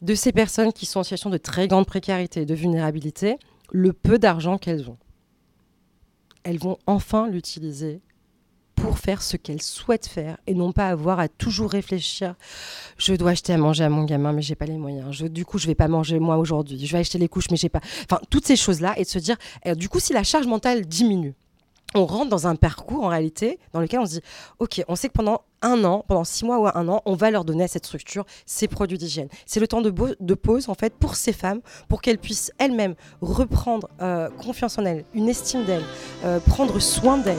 De 0.00 0.14
ces 0.14 0.32
personnes 0.32 0.72
qui 0.72 0.86
sont 0.86 1.00
en 1.00 1.04
situation 1.04 1.30
de 1.30 1.36
très 1.36 1.68
grande 1.68 1.86
précarité 1.86 2.42
et 2.42 2.46
de 2.46 2.54
vulnérabilité, 2.54 3.38
le 3.70 3.92
peu 3.92 4.18
d'argent 4.18 4.58
qu'elles 4.58 4.88
ont, 4.88 4.98
elles 6.44 6.58
vont 6.58 6.78
enfin 6.86 7.28
l'utiliser 7.28 8.00
pour 8.74 8.98
faire 8.98 9.22
ce 9.22 9.36
qu'elles 9.36 9.62
souhaitent 9.62 10.06
faire 10.06 10.36
et 10.46 10.54
non 10.54 10.72
pas 10.72 10.88
avoir 10.88 11.20
à 11.20 11.28
toujours 11.28 11.70
réfléchir. 11.70 12.34
Je 12.98 13.14
dois 13.14 13.30
acheter 13.30 13.52
à 13.52 13.58
manger 13.58 13.84
à 13.84 13.88
mon 13.88 14.04
gamin, 14.04 14.32
mais 14.32 14.42
j'ai 14.42 14.54
pas 14.54 14.66
les 14.66 14.78
moyens. 14.78 15.12
Je, 15.12 15.26
du 15.26 15.44
coup, 15.44 15.58
je 15.58 15.66
vais 15.66 15.74
pas 15.74 15.88
manger 15.88 16.18
moi 16.18 16.36
aujourd'hui. 16.36 16.84
Je 16.84 16.92
vais 16.92 16.98
acheter 16.98 17.18
les 17.18 17.28
couches, 17.28 17.50
mais 17.50 17.56
j'ai 17.56 17.68
pas. 17.68 17.80
Enfin, 18.04 18.20
toutes 18.30 18.46
ces 18.46 18.56
choses-là 18.56 18.94
et 18.96 19.04
de 19.04 19.08
se 19.08 19.18
dire, 19.18 19.36
eh, 19.64 19.74
du 19.74 19.88
coup, 19.88 20.00
si 20.00 20.12
la 20.12 20.22
charge 20.22 20.46
mentale 20.46 20.86
diminue, 20.86 21.34
on 21.94 22.06
rentre 22.06 22.30
dans 22.30 22.46
un 22.46 22.56
parcours 22.56 23.04
en 23.04 23.08
réalité 23.08 23.58
dans 23.72 23.80
lequel 23.80 24.00
on 24.00 24.06
se 24.06 24.12
dit 24.12 24.20
ok 24.58 24.82
on 24.88 24.96
sait 24.96 25.08
que 25.08 25.12
pendant 25.12 25.42
un 25.60 25.84
an 25.84 26.04
pendant 26.06 26.24
six 26.24 26.44
mois 26.44 26.58
ou 26.58 26.66
un 26.66 26.88
an 26.88 27.02
on 27.04 27.14
va 27.14 27.30
leur 27.30 27.44
donner 27.44 27.64
à 27.64 27.68
cette 27.68 27.86
structure 27.86 28.24
ces 28.46 28.68
produits 28.68 28.98
d'hygiène 28.98 29.28
c'est 29.46 29.60
le 29.60 29.68
temps 29.68 29.82
de, 29.82 29.92
de, 30.18 30.34
pause 30.34 30.68
en 30.68 30.74
fait 30.74 30.94
pour 30.94 31.16
ces 31.16 31.32
femmes 31.32 31.60
pour 31.88 32.00
qu'elles 32.00 32.18
puissent 32.18 32.52
elles-mêmes 32.58 32.94
reprendre 33.20 33.88
euh, 34.00 34.30
confiance 34.30 34.78
en 34.78 34.84
elles 34.84 35.04
une 35.14 35.28
estime 35.28 35.64
d'elles 35.64 35.84
euh, 36.24 36.40
prendre 36.40 36.78
soin 36.80 37.18
d'elles 37.18 37.36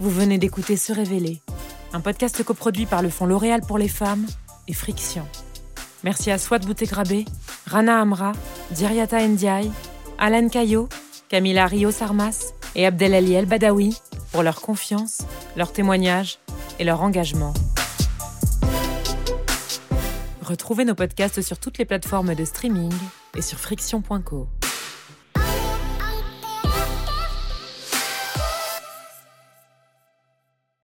Vous 0.00 0.10
venez 0.10 0.38
d'écouter 0.38 0.76
Se 0.76 0.92
Révéler, 0.92 1.40
un 1.92 2.00
podcast 2.00 2.44
coproduit 2.44 2.86
par 2.86 3.02
le 3.02 3.08
Fonds 3.08 3.26
L'Oréal 3.26 3.62
pour 3.66 3.78
les 3.78 3.88
femmes 3.88 4.26
et 4.68 4.72
Friction. 4.72 5.26
Merci 6.04 6.30
à 6.30 6.38
Swat 6.38 6.60
Boutegrabé, 6.60 7.24
Rana 7.66 8.00
Amra, 8.00 8.32
Diriata 8.70 9.26
Ndiaye, 9.26 9.72
Alan 10.18 10.48
Caillot, 10.48 10.88
Camila 11.28 11.66
Rio 11.66 11.90
Sarmas 11.90 12.52
et 12.76 12.86
Abdelali 12.86 13.32
El 13.34 13.46
Badawi 13.46 13.96
pour 14.30 14.44
leur 14.44 14.60
confiance, 14.60 15.22
leur 15.56 15.72
témoignage 15.72 16.38
et 16.78 16.84
leur 16.84 17.02
engagement. 17.02 17.52
Retrouvez 20.42 20.84
nos 20.84 20.94
podcasts 20.94 21.42
sur 21.42 21.58
toutes 21.58 21.78
les 21.78 21.84
plateformes 21.84 22.36
de 22.36 22.44
streaming 22.44 22.92
et 23.36 23.42
sur 23.42 23.58
friction.co. 23.58 24.48